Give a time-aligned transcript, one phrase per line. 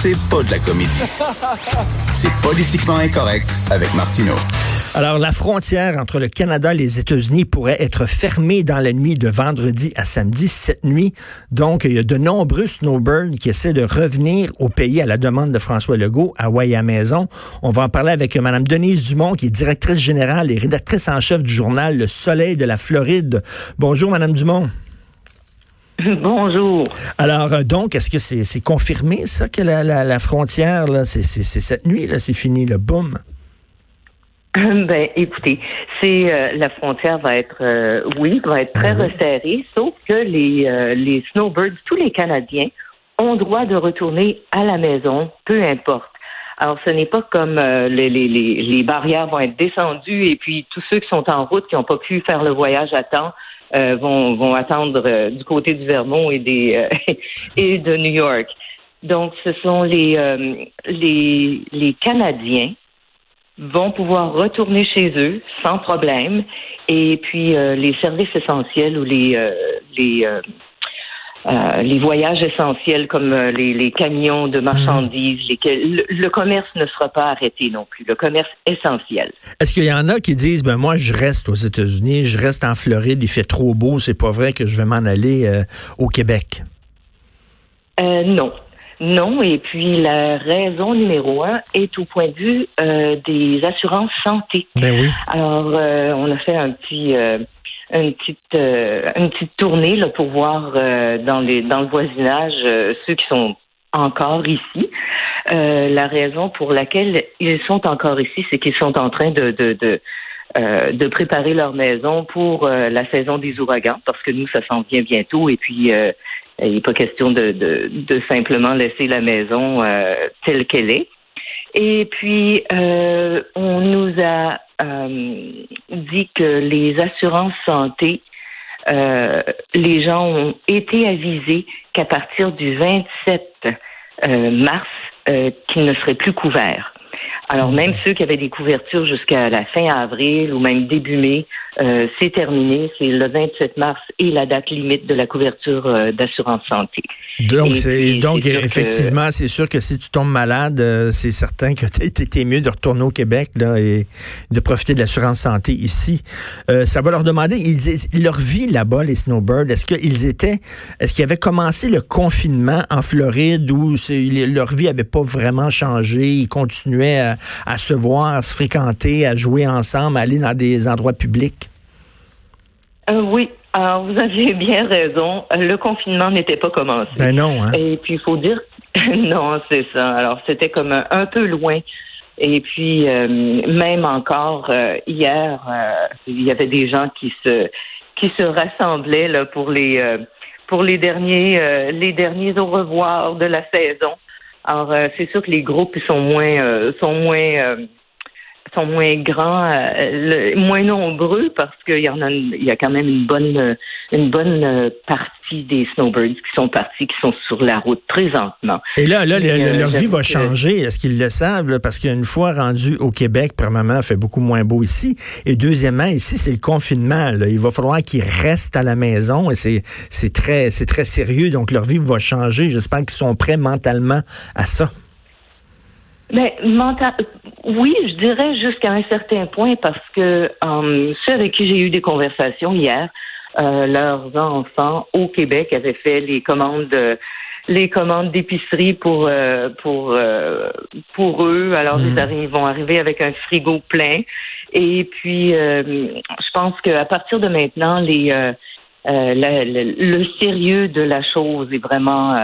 [0.00, 1.00] C'est pas de la comédie.
[2.14, 4.36] C'est politiquement incorrect avec Martineau.
[4.94, 9.16] Alors, la frontière entre le Canada et les États-Unis pourrait être fermée dans la nuit
[9.16, 11.14] de vendredi à samedi, cette nuit.
[11.50, 15.16] Donc, il y a de nombreux snowbirds qui essaient de revenir au pays à la
[15.16, 16.48] demande de François Legault, à
[16.82, 17.26] Maison.
[17.62, 21.20] On va en parler avec Mme Denise Dumont, qui est directrice générale et rédactrice en
[21.20, 23.42] chef du journal Le Soleil de la Floride.
[23.80, 24.70] Bonjour, Mme Dumont.
[26.22, 26.84] Bonjour.
[27.18, 32.18] Alors, euh, donc, est-ce que c'est confirmé, ça, que la, frontière, c'est cette nuit, là,
[32.18, 33.18] c'est fini, le boom?
[34.54, 35.60] Ben, écoutez,
[36.00, 40.14] c'est euh, la frontière va être, euh, oui, va être très ben resserrée, sauf que
[40.14, 42.68] les euh, les snowbirds, tous les Canadiens,
[43.20, 46.10] ont droit de retourner à la maison, peu importe.
[46.56, 50.82] Alors, ce n'est pas comme les, les, les, barrières vont être descendues et puis tous
[50.90, 53.32] ceux qui sont en route, qui n'ont pas pu faire le voyage à temps,
[53.74, 56.88] vont, vont attendre du côté du Vermont et des
[57.56, 58.48] et de New York.
[59.02, 60.16] Donc, ce sont les
[60.86, 62.72] les, les Canadiens
[63.58, 66.44] vont pouvoir retourner chez eux sans problème.
[66.88, 69.52] Et puis euh, les services essentiels ou les euh,
[69.96, 70.26] les
[71.48, 75.68] euh, les voyages essentiels comme les, les, camions de marchandises, mmh.
[75.68, 78.04] le, le, commerce ne sera pas arrêté non plus.
[78.06, 79.32] Le commerce essentiel.
[79.60, 82.64] Est-ce qu'il y en a qui disent ben moi je reste aux États-Unis, je reste
[82.64, 85.50] en Floride, il fait trop beau, c'est pas vrai que je vais m'en aller
[85.98, 86.62] au Québec?
[88.00, 88.52] non,
[89.00, 94.10] non, et puis la raison numéro un est au point de vue euh, des assurances
[94.26, 94.66] santé.
[94.74, 95.08] Ben oui.
[95.28, 97.38] Alors, euh, on a fait un petit, euh,
[97.92, 102.52] une petite, une petite tournée là pour voir dans les, dans le voisinage
[103.06, 103.56] ceux qui sont
[103.92, 104.90] encore ici.
[105.50, 109.72] la raison pour laquelle ils sont encore ici, c'est qu'ils sont en train de, de,
[109.72, 110.00] de
[110.56, 115.02] de préparer leur maison pour la saison des ouragans, parce que nous, ça s'en vient
[115.02, 115.48] bientôt.
[115.50, 115.92] Et puis,
[116.60, 121.08] il n'est pas question de, de, de, simplement laisser la maison euh, telle qu'elle est.
[121.74, 128.22] Et puis, euh, on nous a euh, dit que les assurances santé,
[128.92, 129.42] euh,
[129.74, 133.42] les gens ont été avisés qu'à partir du 27
[134.28, 134.88] euh, mars,
[135.26, 136.94] qu'ils ne seraient plus couverts.
[137.48, 141.46] Alors, même ceux qui avaient des couvertures jusqu'à la fin avril ou même début mai,
[141.80, 142.90] euh, c'est terminé.
[142.98, 147.02] C'est le 27 mars et la date limite de la couverture euh, d'assurance santé.
[147.48, 151.86] Donc, c'est, donc effectivement, c'est sûr que si tu tombes malade, euh, c'est certain que
[151.86, 154.08] t'es mieux de retourner au Québec là, et
[154.50, 156.22] de profiter de l'assurance santé ici.
[156.66, 160.58] ça va leur demander, ils, leur vie là-bas, les snowbirds, est-ce qu'ils étaient,
[160.98, 166.26] est-ce qu'ils avaient commencé le confinement en Floride où leur vie avait pas vraiment changé,
[166.26, 167.36] ils continuaient à,
[167.66, 171.68] à se voir, à se fréquenter, à jouer ensemble, à aller dans des endroits publics?
[173.08, 173.50] Euh, oui.
[173.72, 175.44] Alors, vous aviez bien raison.
[175.56, 177.10] Le confinement n'était pas commencé.
[177.16, 177.62] Ben non.
[177.62, 177.72] Hein?
[177.72, 178.60] Et puis, il faut dire,
[179.16, 180.10] non, c'est ça.
[180.12, 181.80] Alors, c'était comme un, peu loin.
[182.38, 185.60] Et puis, euh, même encore euh, hier,
[186.26, 187.68] il y avait des gens qui se
[188.16, 190.00] qui se rassemblaient là pour les
[190.66, 194.14] pour les derniers les derniers au revoir de la saison.
[194.70, 197.78] Alors, c'est sûr que les groupes sont moins sont moins
[198.74, 202.90] sont moins grands, euh, moins nombreux parce qu'il y en a, il y a quand
[202.90, 203.76] même une bonne,
[204.12, 208.80] une bonne euh, partie des snowbirds qui sont partis, qui sont sur la route présentement.
[208.96, 210.80] Et là, là, euh, leur vie va changer.
[210.80, 211.78] Est-ce qu'ils le savent?
[211.80, 216.06] Parce qu'une fois rendu au Québec, premièrement, il fait beaucoup moins beau ici, et deuxièmement,
[216.06, 217.32] ici c'est le confinement.
[217.48, 221.50] Il va falloir qu'ils restent à la maison et c'est, c'est très, c'est très sérieux.
[221.50, 222.68] Donc leur vie va changer.
[222.68, 224.20] J'espère qu'ils sont prêts mentalement
[224.54, 224.90] à ça.
[226.30, 227.14] Mais mental,
[227.64, 231.90] oui, je dirais jusqu'à un certain point parce que euh, ceux avec qui j'ai eu
[231.90, 233.08] des conversations hier,
[233.60, 236.94] euh, leurs enfants au Québec avaient fait les commandes
[237.66, 240.70] les commandes d'épicerie pour euh, pour euh,
[241.14, 241.74] pour eux.
[241.76, 242.46] Alors ils, mmh.
[242.46, 244.22] vont arriver avec un frigo plein.
[244.72, 248.30] Et puis je pense qu'à partir de maintenant, les
[249.04, 252.36] le sérieux de la chose est vraiment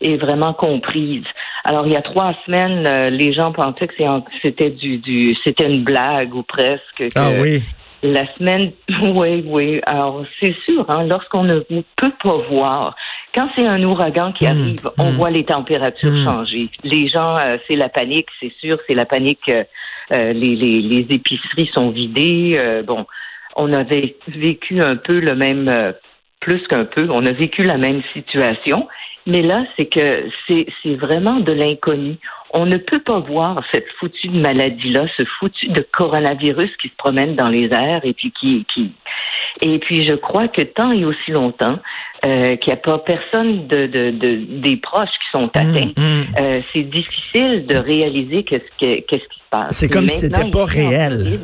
[0.00, 1.24] est vraiment comprise.
[1.64, 3.94] Alors, il y a trois semaines, euh, les gens pensaient que
[4.42, 7.04] c'était du, du c'était une blague ou presque.
[7.16, 7.62] ah oui.
[8.02, 8.72] La semaine,
[9.02, 9.80] oui, oui.
[9.86, 11.60] Alors, c'est sûr, hein, lorsqu'on ne
[11.96, 12.96] peut pas voir
[13.34, 15.16] Quand c'est un ouragan qui Mmh, arrive, on mmh.
[15.16, 16.24] voit les températures Mmh.
[16.24, 16.68] changer.
[16.82, 19.48] Les gens, euh, c'est la panique, c'est sûr, c'est la panique.
[19.54, 19.64] euh,
[20.12, 22.54] euh, les, les, les épiceries sont vidées.
[22.56, 23.06] euh, bon,
[23.54, 25.92] on avait vécu un peu le même, euh,
[26.40, 28.88] plus qu'un peu, on a vécu la même situation.
[29.26, 32.16] Mais là, c'est que c'est c'est vraiment de l'inconnu.
[32.52, 37.36] On ne peut pas voir cette foutue maladie-là, ce foutu de coronavirus qui se promène
[37.36, 38.92] dans les airs et puis qui, qui
[39.62, 41.78] et puis je crois que tant et aussi longtemps
[42.26, 46.04] euh, qu'il n'y a pas personne de, de, de- des proches qui sont atteints, Hum,
[46.04, 46.24] hum.
[46.40, 49.76] euh, c'est difficile de réaliser qu'est-ce que- qu'est-ce qui se passe.
[49.76, 51.40] C'est comme si c'était pas réel.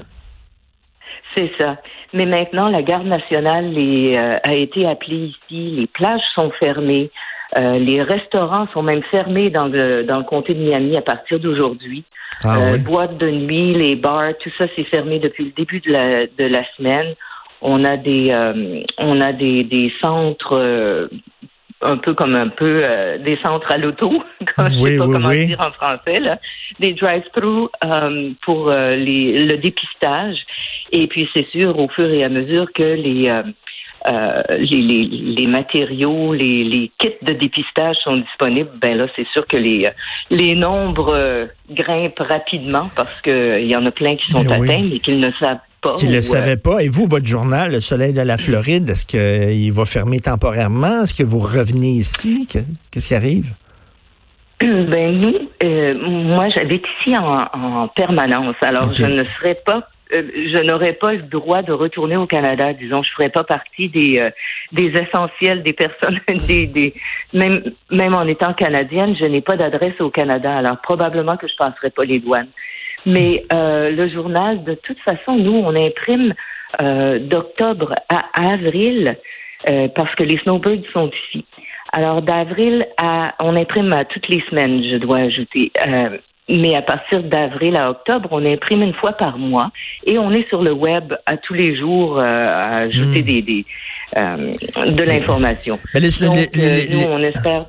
[1.36, 1.76] C'est ça.
[2.14, 5.70] Mais maintenant, la garde nationale les, euh, a été appelée ici.
[5.76, 7.10] Les plages sont fermées.
[7.56, 11.38] Euh, les restaurants sont même fermés dans le, dans le comté de Miami à partir
[11.38, 12.04] d'aujourd'hui.
[12.44, 12.78] Ah Euh, oui.
[12.80, 16.44] Boîtes de nuit, les bars, tout ça c'est fermé depuis le début de la, de
[16.52, 17.14] la semaine.
[17.62, 21.06] On a des euh, on a des, des centres euh,
[21.82, 24.10] un peu comme un peu euh, des centres à l'auto,
[24.56, 25.46] comme je Oui, sais pas oui, comment oui.
[25.46, 26.38] dire en français là,
[26.80, 30.36] des drive-through euh, pour euh, les, le dépistage.
[30.92, 33.28] Et puis c'est sûr au fur et à mesure que les
[34.08, 35.04] euh, euh, les, les,
[35.36, 39.88] les matériaux, les, les kits de dépistage sont disponibles, ben là, c'est sûr que les,
[40.30, 44.52] les nombres euh, grimpent rapidement parce qu'il y en a plein qui sont oui.
[44.70, 45.96] atteints mais qu'ils ne savent pas.
[46.02, 46.82] Ne euh, le savais pas.
[46.82, 51.02] Et vous, votre journal, Le Soleil de la Floride, est-ce qu'il va fermer temporairement?
[51.02, 52.46] Est-ce que vous revenez ici?
[52.46, 52.60] Que-
[52.90, 53.54] Qu'est-ce qui arrive?
[54.60, 55.34] Ben nous,
[55.64, 55.94] euh,
[56.26, 59.80] moi j'habite ici en, en permanence, alors je ne serais pas, euh,
[60.10, 62.72] je n'aurais pas le droit de retourner au Canada.
[62.72, 64.30] Disons, je ferais pas partie des euh,
[64.72, 66.94] des essentiels des personnes, des, des
[67.32, 71.56] même même en étant canadienne, je n'ai pas d'adresse au Canada, alors probablement que je
[71.56, 72.48] passerai pas les douanes.
[73.06, 76.34] Mais euh, le journal, de toute façon, nous on imprime
[76.82, 79.16] euh, d'octobre à avril
[79.70, 81.44] euh, parce que les snowbirds sont ici.
[81.92, 85.70] Alors, d'avril à, on imprime à toutes les semaines, je dois ajouter.
[86.48, 89.70] Mais à partir d'avril à octobre, on imprime une fois par mois
[90.06, 93.24] et on est sur le web à tous les jours euh, à ajouter Mm.
[93.26, 93.64] des, des
[94.16, 94.36] euh,
[94.92, 95.74] de l'information.
[95.74, 97.66] Donc, les- euh, les- nous, on espère.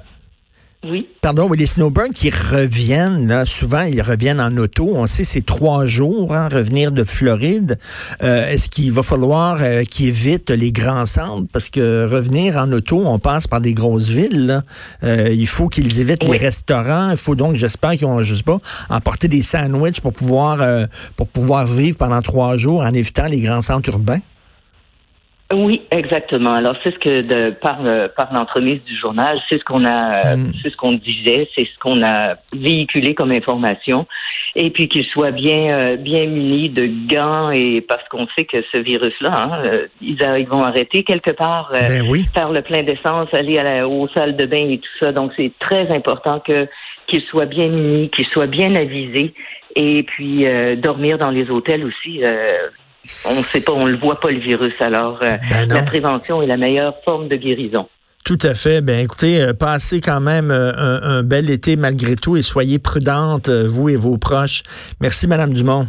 [0.86, 1.08] Oui.
[1.22, 4.88] Pardon, oui, les snowbirds qui reviennent, là, souvent, ils reviennent en auto.
[4.94, 7.80] On sait c'est trois jours, hein, revenir de Floride.
[8.22, 11.48] Euh, Est-ce qu'il va falloir euh, qu'ils évitent les grands centres?
[11.52, 14.46] Parce que revenir en auto, on passe par des grosses villes.
[14.46, 14.62] là.
[15.04, 16.34] Euh, il faut qu'ils évitent Oui.
[16.34, 17.10] les restaurants.
[17.10, 18.60] Il faut donc, j'espère qu'ils ont, je sais pas,
[18.90, 20.86] emporter des sandwichs pour pouvoir, euh,
[21.16, 24.20] pour pouvoir vivre pendant trois jours en évitant les grands centres urbains.
[25.54, 26.52] Oui, exactement.
[26.56, 30.26] Alors c'est ce que de, par euh, par l'entremise du journal, c'est ce qu'on a,
[30.34, 30.52] euh, Mm.
[30.62, 34.08] c'est ce qu'on disait, c'est ce qu'on a véhiculé comme information,
[34.58, 38.58] et puis qu'ils soient bien euh, bien munis de gants et parce qu'on sait que
[38.74, 42.26] ce virus-là, hein, euh, ils, a- ils vont arrêter quelque part, euh, Ben oui.
[42.36, 45.14] faire le plein d'essence, aller à la, aux salles de bain et tout ça.
[45.14, 46.68] Donc c'est très important que
[47.08, 49.34] qu'ils soient bien munis, qu'ils soient bien avisés,
[49.78, 50.44] et puis
[50.78, 52.22] dormir dans les hôtels aussi.
[53.30, 54.74] On ne sait pas, on le voit pas le virus.
[54.80, 57.88] Alors, euh, Ben la prévention est la meilleure forme de guérison.
[58.24, 58.82] Tout à fait.
[58.82, 62.78] Ben écoutez, euh, passez quand même euh, un, un bel été malgré tout et soyez
[62.78, 64.64] prudentes, euh, vous et vos proches.
[65.00, 65.88] Merci, Madame Dumont.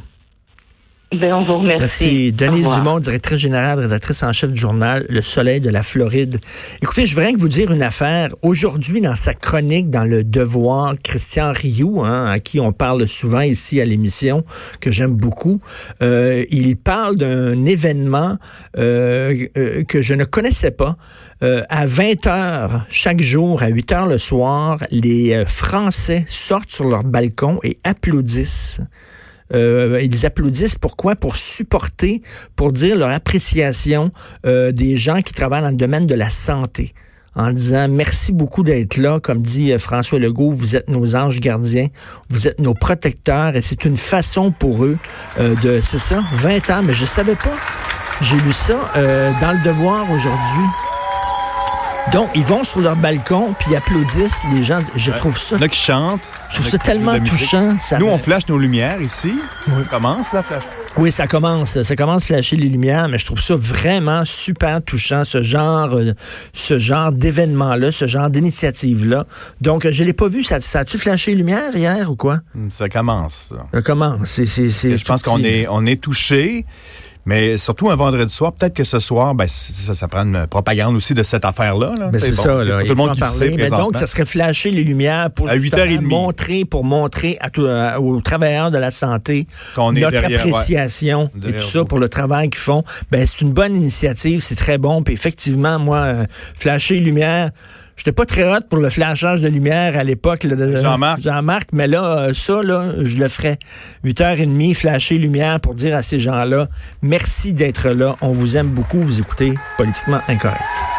[1.11, 1.79] Ben, on vous remercie.
[1.81, 2.33] Merci.
[2.33, 2.69] Denise.
[2.77, 6.39] Dumont, directrice générale, rédactrice en chef du journal Le Soleil de la Floride.
[6.83, 8.35] Écoutez, je voudrais vous dire une affaire.
[8.43, 13.41] Aujourd'hui, dans sa chronique dans Le Devoir, Christian Rioux, hein, à qui on parle souvent
[13.41, 14.45] ici à l'émission,
[14.81, 15.63] que j'aime beaucoup,
[16.03, 18.37] euh, il parle d'un événement
[18.77, 20.99] euh, euh, que je ne connaissais pas.
[21.43, 26.73] Euh, à 20 heures chaque jour, à 8 heures le soir, les euh, Français sortent
[26.73, 28.83] sur leur balcon et applaudissent.
[29.55, 31.17] Euh, ils applaudissent pourquoi?
[31.17, 32.23] Pour supporter,
[32.57, 34.11] pour dire leur appréciation
[34.47, 36.95] euh, des gens qui travaillent dans le domaine de la santé.
[37.35, 41.41] En disant merci beaucoup d'être là, comme dit euh, François Legault, vous êtes nos anges
[41.41, 41.89] gardiens,
[42.29, 44.99] vous êtes nos protecteurs, et c'est une façon pour eux
[45.39, 47.57] de, c'est ça, 20 ans, mais je savais pas.
[48.21, 48.91] J'ai lu ça
[49.41, 50.88] dans le Devoir aujourd'hui.
[52.13, 54.81] Donc, ils vont sur leur balcon puis ils applaudissent les gens.
[54.97, 56.29] Je trouve ça, Il y en a qui chantent.
[56.51, 57.77] je trouve ça tellement touchant.
[57.81, 59.33] Ça Nous, on flash nos lumières ici.
[59.69, 59.75] Oui.
[59.81, 60.63] On commence la flash.
[60.97, 64.83] Oui, ça commence, ça commence à flasher les lumières, mais je trouve ça vraiment super
[64.83, 66.13] touchant, ce genre, euh,
[66.55, 69.27] ce genre d'événement-là, ce genre d'initiative-là.
[69.61, 70.43] Donc, euh, je l'ai pas vu.
[70.43, 72.41] Ça, ça a-tu flashé les lumières hier ou quoi?
[72.71, 73.51] Ça commence.
[73.51, 73.67] ça.
[74.25, 76.65] C'est, c'est, c'est Je pense qu'on est, on est touché.
[77.27, 80.97] Mais surtout un vendredi soir, peut-être que ce soir, ben, ça, ça prend une propagande
[80.97, 81.93] aussi de cette affaire-là.
[81.99, 82.07] là.
[82.11, 82.83] Ben, c'est bon, ça, là.
[82.83, 85.83] tout le monde qui sait Mais donc, ça serait flasher les lumières pour À justement
[85.85, 86.01] 8h30.
[86.03, 90.37] montrer, pour montrer à tout- à- aux travailleurs de la santé Qu'on notre derrière, ouais.
[90.53, 91.85] appréciation et tout ça vous.
[91.85, 92.83] pour le travail qu'ils font.
[93.11, 95.03] Ben, c'est une bonne initiative, c'est très bon.
[95.03, 97.51] Puis effectivement, moi, euh, flasher les lumières,
[97.99, 101.21] J'étais pas très hot pour le flashage de lumière à l'époque de Jean-Marc.
[101.21, 103.59] Jean-Marc, mais là, euh, ça, là, je le ferais.
[104.05, 106.69] 8h30, flasher lumière pour dire à ces gens-là,
[107.03, 108.15] merci d'être là.
[108.21, 109.03] On vous aime beaucoup.
[109.03, 110.98] Vous écoutez Politiquement Incorrect.